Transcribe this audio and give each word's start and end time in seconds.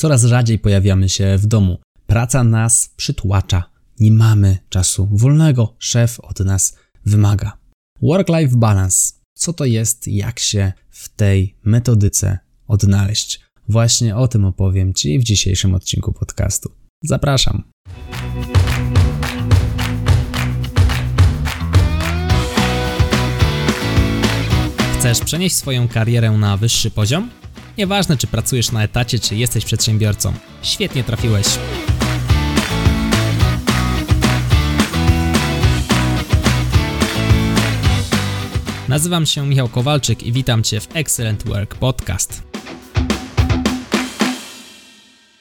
Coraz 0.00 0.24
rzadziej 0.24 0.58
pojawiamy 0.58 1.08
się 1.08 1.38
w 1.38 1.46
domu. 1.46 1.78
Praca 2.06 2.44
nas 2.44 2.94
przytłacza. 2.96 3.70
Nie 3.98 4.12
mamy 4.12 4.58
czasu 4.68 5.08
wolnego. 5.12 5.74
Szef 5.78 6.20
od 6.20 6.40
nas 6.40 6.76
wymaga. 7.06 7.58
Work-life 8.02 8.56
balance. 8.56 9.12
Co 9.34 9.52
to 9.52 9.64
jest, 9.64 10.08
jak 10.08 10.38
się 10.38 10.72
w 10.90 11.08
tej 11.08 11.54
metodyce 11.64 12.38
odnaleźć? 12.66 13.40
Właśnie 13.68 14.16
o 14.16 14.28
tym 14.28 14.44
opowiem 14.44 14.94
Ci 14.94 15.18
w 15.18 15.24
dzisiejszym 15.24 15.74
odcinku 15.74 16.12
podcastu. 16.12 16.70
Zapraszam. 17.04 17.62
Chcesz 24.98 25.20
przenieść 25.20 25.56
swoją 25.56 25.88
karierę 25.88 26.30
na 26.30 26.56
wyższy 26.56 26.90
poziom? 26.90 27.30
Nieważne, 27.80 28.16
czy 28.16 28.26
pracujesz 28.26 28.72
na 28.72 28.84
etacie, 28.84 29.18
czy 29.18 29.36
jesteś 29.36 29.64
przedsiębiorcą. 29.64 30.32
Świetnie 30.62 31.04
trafiłeś. 31.04 31.46
Nazywam 38.88 39.26
się 39.26 39.46
Michał 39.46 39.68
Kowalczyk 39.68 40.22
i 40.22 40.32
witam 40.32 40.62
Cię 40.62 40.80
w 40.80 40.88
Excellent 40.94 41.44
Work 41.44 41.74
Podcast. 41.74 42.42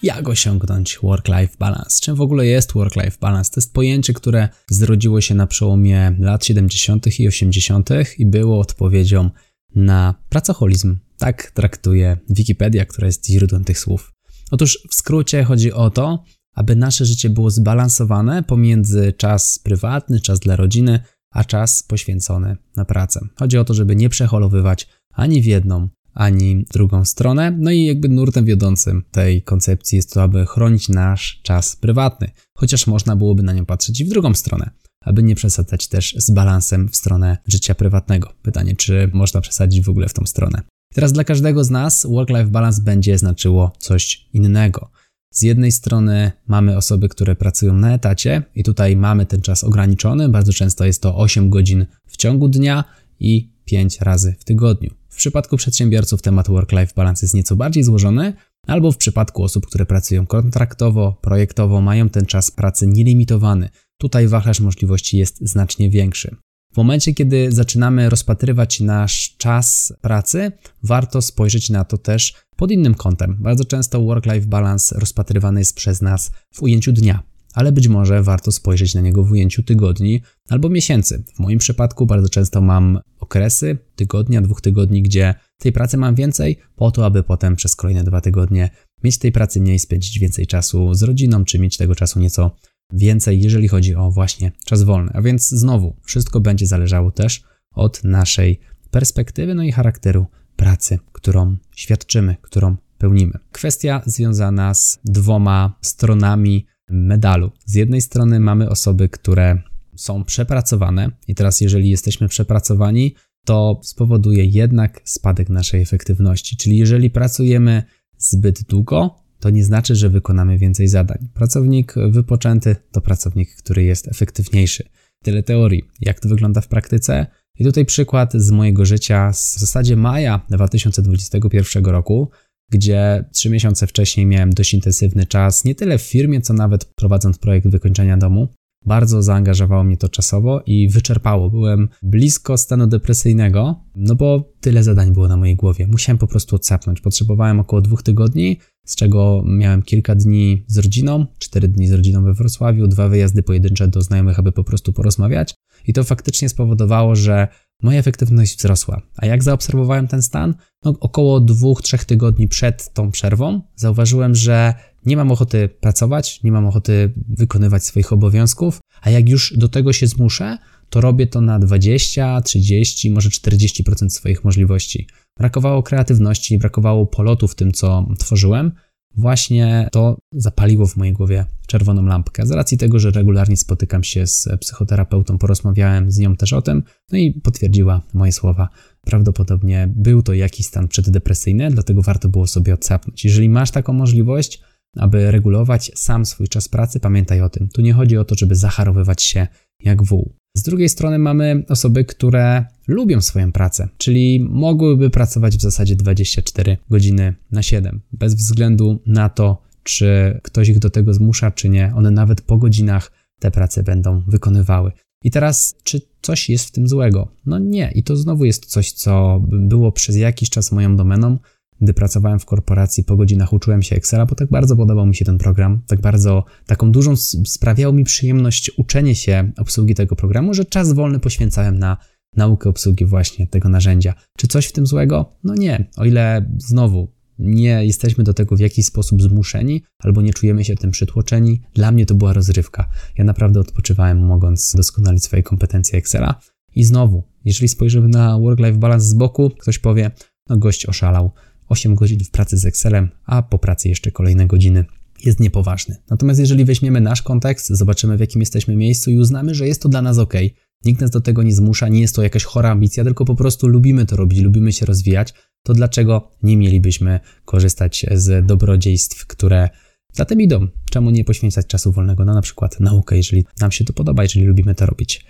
Jak 0.03 0.29
osiągnąć 0.29 0.99
work-life 1.03 1.55
balance? 1.59 2.01
Czym 2.01 2.15
w 2.15 2.21
ogóle 2.21 2.45
jest 2.45 2.73
work-life 2.73 3.17
balance? 3.21 3.51
To 3.51 3.59
jest 3.59 3.73
pojęcie, 3.73 4.13
które 4.13 4.49
zrodziło 4.70 5.21
się 5.21 5.35
na 5.35 5.48
przełomie 5.48 6.15
lat 6.20 6.45
70. 6.45 7.20
i 7.20 7.27
80. 7.27 7.90
i 8.17 8.26
było 8.26 8.59
odpowiedzią 8.59 9.29
na 9.76 10.15
pracoholizm. 10.29 11.09
Tak 11.19 11.51
traktuje 11.51 12.17
Wikipedia, 12.29 12.85
która 12.85 13.07
jest 13.07 13.27
źródłem 13.27 13.63
tych 13.63 13.79
słów. 13.79 14.13
Otóż 14.51 14.79
w 14.89 14.95
skrócie 14.95 15.43
chodzi 15.43 15.73
o 15.73 15.89
to, 15.89 16.23
aby 16.55 16.75
nasze 16.75 17.05
życie 17.05 17.29
było 17.29 17.51
zbalansowane 17.51 18.43
pomiędzy 18.43 19.13
czas 19.17 19.59
prywatny, 19.63 20.20
czas 20.20 20.39
dla 20.39 20.55
rodziny, 20.55 20.99
a 21.34 21.43
czas 21.43 21.84
poświęcony 21.84 22.57
na 22.76 22.85
pracę. 22.85 23.20
Chodzi 23.39 23.57
o 23.57 23.65
to, 23.65 23.73
żeby 23.73 23.95
nie 23.95 24.09
przeholowywać 24.09 24.87
ani 25.13 25.41
w 25.41 25.45
jedną, 25.45 25.89
ani 26.13 26.65
w 26.65 26.73
drugą 26.73 27.05
stronę. 27.05 27.57
No 27.59 27.71
i 27.71 27.85
jakby 27.85 28.09
nurtem 28.09 28.45
wiodącym 28.45 29.04
tej 29.11 29.43
koncepcji 29.43 29.95
jest 29.95 30.13
to, 30.13 30.23
aby 30.23 30.45
chronić 30.45 30.89
nasz 30.89 31.39
czas 31.43 31.76
prywatny, 31.76 32.31
chociaż 32.57 32.87
można 32.87 33.15
byłoby 33.15 33.43
na 33.43 33.54
nią 33.54 33.65
patrzeć 33.65 34.01
i 34.01 34.05
w 34.05 34.09
drugą 34.09 34.33
stronę 34.33 34.71
aby 35.01 35.23
nie 35.23 35.35
przesadzać 35.35 35.87
też 35.87 36.15
z 36.17 36.31
balansem 36.31 36.89
w 36.89 36.95
stronę 36.95 37.37
życia 37.48 37.76
prywatnego. 37.76 38.33
Pytanie, 38.41 38.76
czy 38.76 39.09
można 39.13 39.41
przesadzić 39.41 39.85
w 39.85 39.89
ogóle 39.89 40.09
w 40.09 40.13
tą 40.13 40.26
stronę. 40.26 40.61
Teraz 40.93 41.13
dla 41.13 41.23
każdego 41.23 41.63
z 41.63 41.70
nas 41.70 42.05
work-life 42.05 42.49
balance 42.49 42.82
będzie 42.82 43.18
znaczyło 43.18 43.71
coś 43.77 44.27
innego. 44.34 44.91
Z 45.32 45.41
jednej 45.41 45.71
strony 45.71 46.32
mamy 46.48 46.77
osoby, 46.77 47.09
które 47.09 47.35
pracują 47.35 47.73
na 47.73 47.93
etacie 47.93 48.43
i 48.55 48.63
tutaj 48.63 48.95
mamy 48.95 49.26
ten 49.26 49.41
czas 49.41 49.63
ograniczony, 49.63 50.29
bardzo 50.29 50.54
często 50.54 50.85
jest 50.85 51.01
to 51.01 51.17
8 51.17 51.49
godzin 51.49 51.85
w 52.07 52.17
ciągu 52.17 52.49
dnia 52.49 52.84
i 53.20 53.49
5 53.65 54.01
razy 54.01 54.35
w 54.40 54.43
tygodniu. 54.43 54.90
W 55.10 55.15
przypadku 55.15 55.57
przedsiębiorców 55.57 56.21
temat 56.21 56.48
work-life 56.48 56.93
balance 56.95 57.26
jest 57.26 57.35
nieco 57.35 57.55
bardziej 57.55 57.84
złożony, 57.84 58.34
albo 58.67 58.91
w 58.91 58.98
przypadku 58.98 59.43
osób, 59.43 59.67
które 59.67 59.85
pracują 59.85 60.27
kontraktowo, 60.27 61.20
projektowo, 61.21 61.82
mają 61.82 62.10
ten 62.10 62.26
czas 62.26 62.51
pracy 62.51 62.87
nielimitowany. 62.87 63.70
Tutaj 63.98 64.28
wachlarz 64.28 64.59
możliwości 64.59 65.17
jest 65.17 65.38
znacznie 65.41 65.90
większy. 65.90 66.35
W 66.73 66.78
momencie, 66.78 67.13
kiedy 67.13 67.51
zaczynamy 67.51 68.09
rozpatrywać 68.09 68.79
nasz 68.79 69.35
czas 69.38 69.94
pracy, 70.01 70.51
warto 70.84 71.22
spojrzeć 71.22 71.69
na 71.69 71.84
to 71.84 71.97
też 71.97 72.34
pod 72.56 72.72
innym 72.72 72.95
kątem. 72.95 73.38
Bardzo 73.39 73.66
często 73.66 74.01
work-life 74.01 74.47
balance 74.47 75.00
rozpatrywany 75.00 75.61
jest 75.61 75.75
przez 75.75 76.01
nas 76.01 76.31
w 76.53 76.63
ujęciu 76.63 76.91
dnia, 76.91 77.23
ale 77.53 77.72
być 77.72 77.88
może 77.88 78.23
warto 78.23 78.51
spojrzeć 78.51 78.95
na 78.95 79.01
niego 79.01 79.23
w 79.23 79.31
ujęciu 79.31 79.63
tygodni 79.63 80.22
albo 80.50 80.69
miesięcy. 80.69 81.23
W 81.35 81.39
moim 81.39 81.59
przypadku 81.59 82.06
bardzo 82.06 82.29
często 82.29 82.61
mam 82.61 82.99
okresy 83.19 83.77
tygodnia, 83.95 84.41
dwóch 84.41 84.61
tygodni, 84.61 85.01
gdzie 85.01 85.33
tej 85.57 85.71
pracy 85.71 85.97
mam 85.97 86.15
więcej, 86.15 86.57
po 86.75 86.91
to, 86.91 87.05
aby 87.05 87.23
potem 87.23 87.55
przez 87.55 87.75
kolejne 87.75 88.03
dwa 88.03 88.21
tygodnie 88.21 88.69
mieć 89.03 89.17
tej 89.17 89.31
pracy 89.31 89.61
mniej, 89.61 89.79
spędzić 89.79 90.19
więcej 90.19 90.47
czasu 90.47 90.94
z 90.94 91.03
rodziną, 91.03 91.45
czy 91.45 91.59
mieć 91.59 91.77
tego 91.77 91.95
czasu 91.95 92.19
nieco 92.19 92.55
więcej, 92.94 93.41
jeżeli 93.41 93.67
chodzi 93.67 93.95
o 93.95 94.11
właśnie 94.11 94.51
czas 94.66 94.83
wolny. 94.83 95.11
A 95.13 95.22
więc 95.22 95.50
znowu, 95.50 95.95
wszystko 96.03 96.39
będzie 96.39 96.67
zależało 96.67 97.11
też 97.11 97.44
od 97.73 98.03
naszej 98.03 98.59
perspektywy, 98.91 99.55
no 99.55 99.63
i 99.63 99.72
charakteru 99.72 100.25
pracy, 100.55 101.00
którą 101.11 101.57
świadczymy, 101.75 102.35
którą 102.41 102.77
pełnimy. 102.97 103.33
Kwestia 103.51 104.01
związana 104.05 104.73
z 104.73 105.00
dwoma 105.05 105.77
stronami 105.81 106.66
medalu. 106.89 107.51
Z 107.66 107.75
jednej 107.75 108.01
strony 108.01 108.39
mamy 108.39 108.69
osoby, 108.69 109.09
które 109.09 109.61
są 109.95 110.23
przepracowane, 110.23 111.11
i 111.27 111.35
teraz, 111.35 111.61
jeżeli 111.61 111.89
jesteśmy 111.89 112.27
przepracowani, 112.27 113.16
to 113.45 113.79
spowoduje 113.83 114.45
jednak 114.45 115.01
spadek 115.03 115.50
naszej 115.50 115.81
efektywności. 115.81 116.57
Czyli 116.57 116.77
jeżeli 116.77 117.09
pracujemy 117.09 117.83
zbyt 118.17 118.63
długo, 118.63 119.16
to 119.39 119.50
nie 119.50 119.63
znaczy, 119.63 119.95
że 119.95 120.09
wykonamy 120.09 120.57
więcej 120.57 120.88
zadań. 120.88 121.27
Pracownik 121.33 121.95
wypoczęty 122.09 122.75
to 122.91 123.01
pracownik, 123.01 123.55
który 123.55 123.83
jest 123.83 124.07
efektywniejszy. 124.07 124.83
Tyle 125.23 125.44
teorii. 125.44 125.83
Jak 126.01 126.19
to 126.19 126.29
wygląda 126.29 126.61
w 126.61 126.67
praktyce? 126.67 127.27
I 127.59 127.63
tutaj 127.63 127.85
przykład 127.85 128.33
z 128.33 128.51
mojego 128.51 128.85
życia 128.85 129.33
z 129.33 129.55
w 129.55 129.59
zasadzie 129.59 129.95
maja 129.95 130.45
2021 130.50 131.85
roku, 131.85 132.29
gdzie 132.72 133.25
trzy 133.33 133.50
miesiące 133.50 133.88
wcześniej 133.88 134.25
miałem 134.25 134.50
dość 134.50 134.73
intensywny 134.73 135.25
czas, 135.25 135.66
nie 135.66 135.75
tyle 135.75 135.97
w 135.97 136.01
firmie, 136.01 136.41
co 136.41 136.53
nawet 136.53 136.85
prowadząc 136.85 137.38
projekt 137.38 137.67
wykończenia 137.67 138.17
domu. 138.17 138.47
Bardzo 138.85 139.23
zaangażowało 139.23 139.83
mnie 139.83 139.97
to 139.97 140.09
czasowo 140.09 140.61
i 140.66 140.89
wyczerpało. 140.89 141.50
Byłem 141.50 141.89
blisko 142.03 142.57
stanu 142.57 142.88
depresyjnego, 142.88 143.83
no 143.95 144.16
bo 144.16 144.53
tyle 144.61 144.83
zadań 144.83 145.13
było 145.13 145.27
na 145.27 145.38
mojej 145.38 145.56
głowie. 145.56 145.88
Musiałem 145.88 146.17
po 146.17 146.27
prostu 146.27 146.56
odsapnąć. 146.56 147.01
Potrzebowałem 147.01 147.59
około 147.59 147.81
dwóch 147.81 148.03
tygodni, 148.03 148.59
z 148.89 148.95
czego 148.95 149.44
miałem 149.45 149.81
kilka 149.81 150.16
dni 150.16 150.63
z 150.67 150.77
rodziną, 150.77 151.25
cztery 151.39 151.67
dni 151.67 151.88
z 151.88 151.91
rodziną 151.91 152.23
we 152.23 152.33
Wrocławiu, 152.33 152.88
dwa 152.88 153.09
wyjazdy 153.09 153.44
pojedyncze 153.44 153.88
do 153.88 154.01
znajomych, 154.01 154.39
aby 154.39 154.51
po 154.51 154.63
prostu 154.63 154.94
porozmawiać. 154.94 155.55
I 155.88 155.94
to 155.94 156.03
faktycznie 156.03 156.50
spowodowało, 156.50 157.16
że 157.16 157.47
moja 157.83 158.00
efektywność 158.00 158.57
wzrosła. 158.57 159.01
A 159.17 159.25
jak 159.25 159.44
zaobserwowałem 159.44 160.07
ten 160.07 160.22
stan? 160.22 160.55
No, 160.85 160.94
około 161.00 161.39
dwóch, 161.39 161.81
trzech 161.81 162.05
tygodni 162.05 162.47
przed 162.47 162.94
tą 162.94 163.11
przerwą 163.11 163.61
zauważyłem, 163.75 164.35
że 164.35 164.73
nie 165.06 165.17
mam 165.17 165.31
ochoty 165.31 165.69
pracować, 165.69 166.44
nie 166.44 166.51
mam 166.51 166.66
ochoty 166.66 167.13
wykonywać 167.38 167.83
swoich 167.83 168.13
obowiązków, 168.13 168.79
a 169.01 169.09
jak 169.09 169.29
już 169.29 169.53
do 169.57 169.69
tego 169.69 169.94
się 169.94 170.07
zmuszę, 170.07 170.57
to 170.89 171.01
robię 171.01 171.27
to 171.27 171.41
na 171.41 171.59
20, 171.59 172.41
30, 172.41 173.11
może 173.11 173.29
40% 173.29 174.09
swoich 174.09 174.44
możliwości. 174.44 175.07
Brakowało 175.38 175.83
kreatywności, 175.83 176.57
brakowało 176.57 177.05
polotu 177.05 177.47
w 177.47 177.55
tym, 177.55 177.72
co 177.72 178.07
tworzyłem. 178.19 178.72
Właśnie 179.17 179.89
to 179.91 180.17
zapaliło 180.33 180.88
w 180.88 180.97
mojej 180.97 181.13
głowie 181.13 181.45
czerwoną 181.67 182.05
lampkę. 182.05 182.45
Z 182.45 182.51
racji 182.51 182.77
tego, 182.77 183.00
że 183.00 183.11
regularnie 183.11 183.57
spotykam 183.57 184.03
się 184.03 184.27
z 184.27 184.50
psychoterapeutą, 184.59 185.38
porozmawiałem 185.38 186.11
z 186.11 186.17
nią 186.17 186.35
też 186.35 186.53
o 186.53 186.61
tym, 186.61 186.83
no 187.11 187.17
i 187.17 187.31
potwierdziła 187.31 188.01
moje 188.13 188.31
słowa. 188.31 188.69
Prawdopodobnie 189.01 189.94
był 189.95 190.21
to 190.21 190.33
jakiś 190.33 190.66
stan 190.66 190.88
przeddepresyjny, 190.88 191.71
dlatego 191.71 192.01
warto 192.01 192.29
było 192.29 192.47
sobie 192.47 192.73
odsapnąć. 192.73 193.25
Jeżeli 193.25 193.50
masz 193.50 193.71
taką 193.71 193.94
możliwość, 193.94 194.61
aby 194.97 195.31
regulować 195.31 195.91
sam 195.95 196.25
swój 196.25 196.47
czas 196.47 196.67
pracy, 196.67 197.00
pamiętaj 197.00 197.41
o 197.41 197.50
tym. 197.50 197.69
Tu 197.69 197.81
nie 197.81 197.94
chodzi 197.94 198.17
o 198.17 198.25
to, 198.25 198.35
żeby 198.35 198.56
zacharowywać 198.56 199.23
się 199.23 199.47
jak 199.79 200.03
wół. 200.03 200.38
Z 200.57 200.63
drugiej 200.63 200.89
strony 200.89 201.19
mamy 201.19 201.63
osoby, 201.69 202.05
które 202.05 202.65
lubią 202.87 203.21
swoją 203.21 203.51
pracę, 203.51 203.87
czyli 203.97 204.47
mogłyby 204.49 205.09
pracować 205.09 205.57
w 205.57 205.61
zasadzie 205.61 205.95
24 205.95 206.77
godziny 206.89 207.35
na 207.51 207.63
7, 207.63 208.01
bez 208.11 208.35
względu 208.35 208.99
na 209.05 209.29
to, 209.29 209.61
czy 209.83 210.39
ktoś 210.44 210.69
ich 210.69 210.79
do 210.79 210.89
tego 210.89 211.13
zmusza, 211.13 211.51
czy 211.51 211.69
nie. 211.69 211.94
One 211.95 212.12
nawet 212.12 212.41
po 212.41 212.57
godzinach 212.57 213.12
te 213.39 213.51
prace 213.51 213.83
będą 213.83 214.24
wykonywały. 214.27 214.91
I 215.24 215.31
teraz, 215.31 215.75
czy 215.83 216.01
coś 216.21 216.50
jest 216.50 216.65
w 216.65 216.71
tym 216.71 216.88
złego? 216.88 217.27
No 217.45 217.59
nie, 217.59 217.91
i 217.95 218.03
to 218.03 218.15
znowu 218.15 218.45
jest 218.45 218.65
coś, 218.65 218.91
co 218.91 219.41
było 219.44 219.91
przez 219.91 220.15
jakiś 220.15 220.50
czas 220.50 220.71
moją 220.71 220.95
domeną. 220.95 221.38
Gdy 221.81 221.93
pracowałem 221.93 222.39
w 222.39 222.45
korporacji, 222.45 223.03
po 223.03 223.17
godzinach 223.17 223.53
uczyłem 223.53 223.81
się 223.81 223.95
Excela, 223.95 224.25
bo 224.25 224.35
tak 224.35 224.49
bardzo 224.49 224.75
podobał 224.75 225.05
mi 225.05 225.15
się 225.15 225.25
ten 225.25 225.37
program, 225.37 225.81
tak 225.87 226.01
bardzo, 226.01 226.43
taką 226.65 226.91
dużą 226.91 227.15
sprawiało 227.45 227.93
mi 227.93 228.03
przyjemność 228.03 228.71
uczenie 228.77 229.15
się 229.15 229.51
obsługi 229.57 229.95
tego 229.95 230.15
programu, 230.15 230.53
że 230.53 230.65
czas 230.65 230.93
wolny 230.93 231.19
poświęcałem 231.19 231.79
na 231.79 231.97
naukę 232.35 232.69
obsługi 232.69 233.05
właśnie 233.05 233.47
tego 233.47 233.69
narzędzia. 233.69 234.13
Czy 234.37 234.47
coś 234.47 234.65
w 234.65 234.71
tym 234.71 234.87
złego? 234.87 235.37
No 235.43 235.55
nie, 235.55 235.89
o 235.97 236.05
ile 236.05 236.51
znowu 236.57 237.19
nie 237.39 237.85
jesteśmy 237.85 238.23
do 238.23 238.33
tego 238.33 238.55
w 238.55 238.59
jakiś 238.59 238.85
sposób 238.85 239.21
zmuszeni, 239.21 239.83
albo 239.99 240.21
nie 240.21 240.33
czujemy 240.33 240.65
się 240.65 240.75
tym 240.75 240.91
przytłoczeni. 240.91 241.61
Dla 241.73 241.91
mnie 241.91 242.05
to 242.05 242.15
była 242.15 242.33
rozrywka. 242.33 242.89
Ja 243.17 243.23
naprawdę 243.23 243.59
odpoczywałem, 243.59 244.25
mogąc 244.25 244.75
doskonalić 244.75 245.23
swoje 245.23 245.43
kompetencje 245.43 245.99
Excela. 245.99 246.39
I 246.75 246.83
znowu, 246.83 247.23
jeżeli 247.45 247.67
spojrzymy 247.67 248.07
na 248.07 248.39
work-life 248.39 248.77
balance 248.77 249.05
z 249.05 249.13
boku, 249.13 249.49
ktoś 249.49 249.79
powie, 249.79 250.11
no 250.49 250.57
gość 250.57 250.85
oszalał 250.85 251.31
8 251.69 251.95
godzin 251.95 252.19
w 252.24 252.31
pracy 252.31 252.57
z 252.57 252.66
Excelem, 252.66 253.10
a 253.25 253.42
po 253.42 253.60
pracy 253.60 253.89
jeszcze 253.89 254.12
kolejne 254.12 254.48
godziny 254.48 254.86
jest 255.25 255.39
niepoważny. 255.39 255.95
Natomiast 256.10 256.39
jeżeli 256.39 256.66
weźmiemy 256.66 257.01
nasz 257.01 257.21
kontekst, 257.21 257.68
zobaczymy 257.68 258.18
w 258.18 258.19
jakim 258.19 258.42
jesteśmy 258.42 258.75
miejscu 258.75 259.12
i 259.12 259.18
uznamy, 259.18 259.56
że 259.56 259.68
jest 259.68 259.81
to 259.81 259.89
dla 259.89 260.01
nas 260.01 260.18
ok, 260.18 260.33
nikt 260.86 261.01
nas 261.01 261.12
do 261.12 261.21
tego 261.21 261.44
nie 261.44 261.56
zmusza, 261.56 261.88
nie 261.88 262.01
jest 262.01 262.16
to 262.16 262.24
jakaś 262.24 262.44
chora 262.44 262.71
ambicja, 262.71 263.04
tylko 263.04 263.25
po 263.25 263.36
prostu 263.36 263.68
lubimy 263.68 264.06
to 264.06 264.16
robić, 264.16 264.39
lubimy 264.39 264.74
się 264.74 264.86
rozwijać, 264.86 265.33
to 265.63 265.74
dlaczego 265.74 266.31
nie 266.44 266.57
mielibyśmy 266.57 267.19
korzystać 267.45 268.06
z 268.12 268.45
dobrodziejstw, 268.45 269.27
które 269.27 269.69
za 270.13 270.25
tym 270.25 270.42
idą? 270.42 270.68
Czemu 270.92 271.10
nie 271.10 271.24
poświęcać 271.24 271.68
czasu 271.68 271.92
wolnego 271.92 272.25
na 272.25 272.33
na 272.33 272.42
przykład 272.42 272.80
naukę, 272.80 273.18
jeżeli 273.18 273.45
nam 273.62 273.72
się 273.72 273.86
to 273.86 273.94
podoba, 273.94 274.24
jeżeli 274.24 274.45
lubimy 274.45 274.75
to 274.75 274.86
robić? 274.86 275.25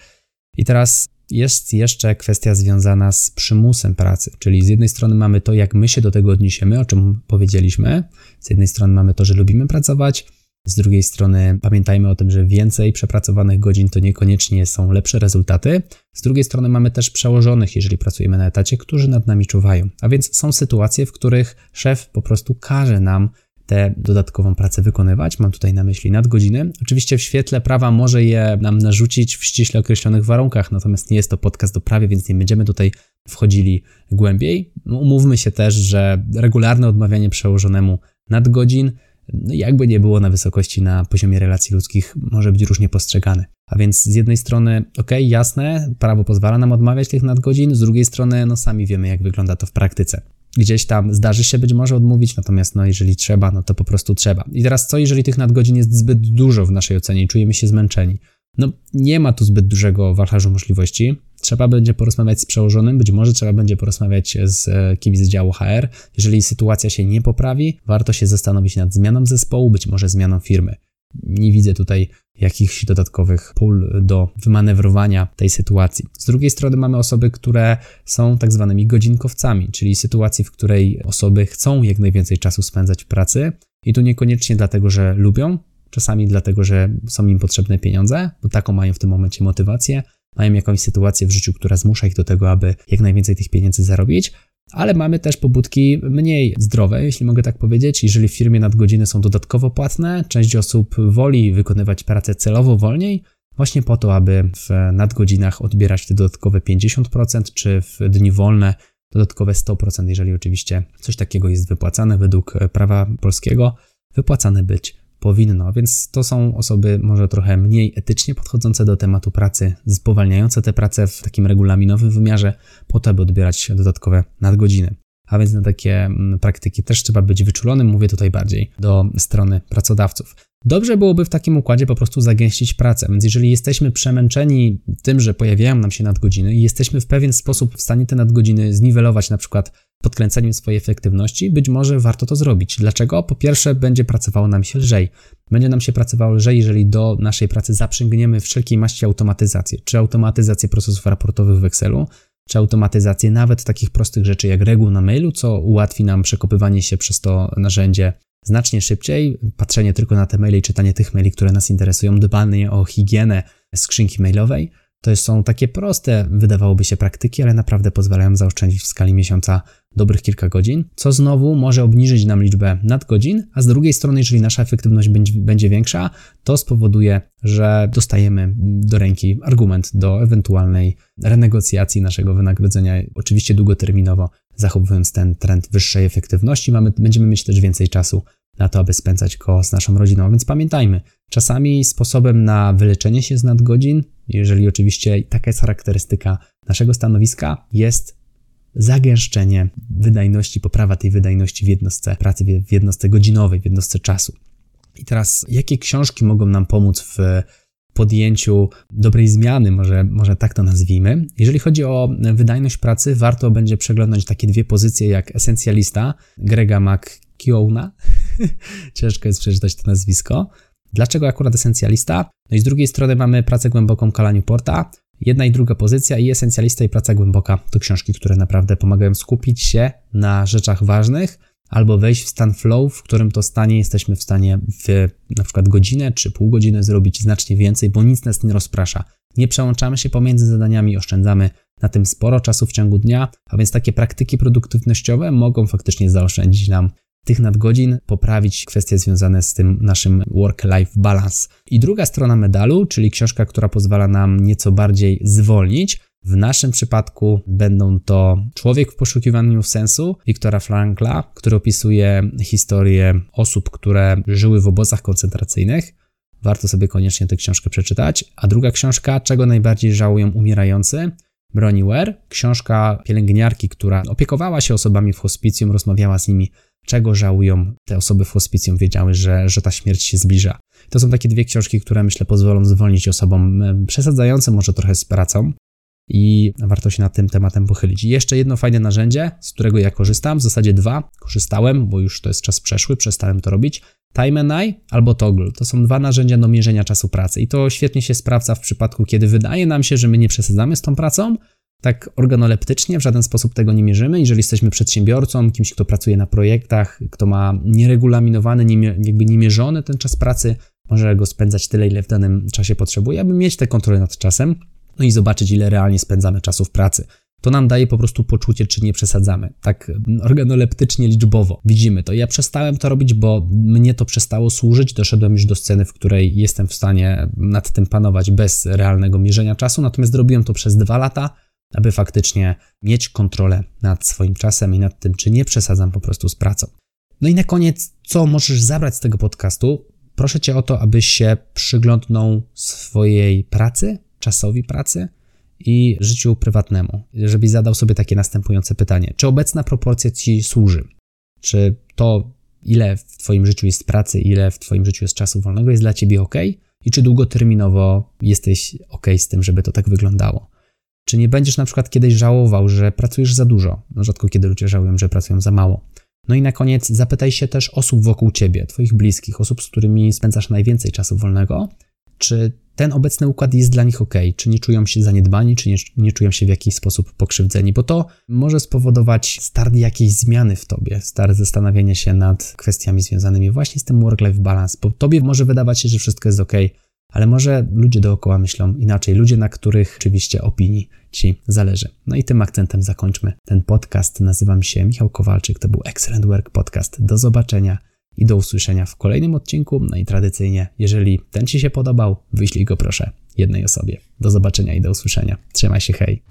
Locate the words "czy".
107.54-107.82, 149.84-149.98, 152.50-152.58, 236.12-236.32, 318.68-318.82, 335.16-335.32, 349.18-349.28, 351.42-351.76, 356.92-357.02, 361.10-361.18, 372.18-372.52, 374.36-374.50, 375.56-375.70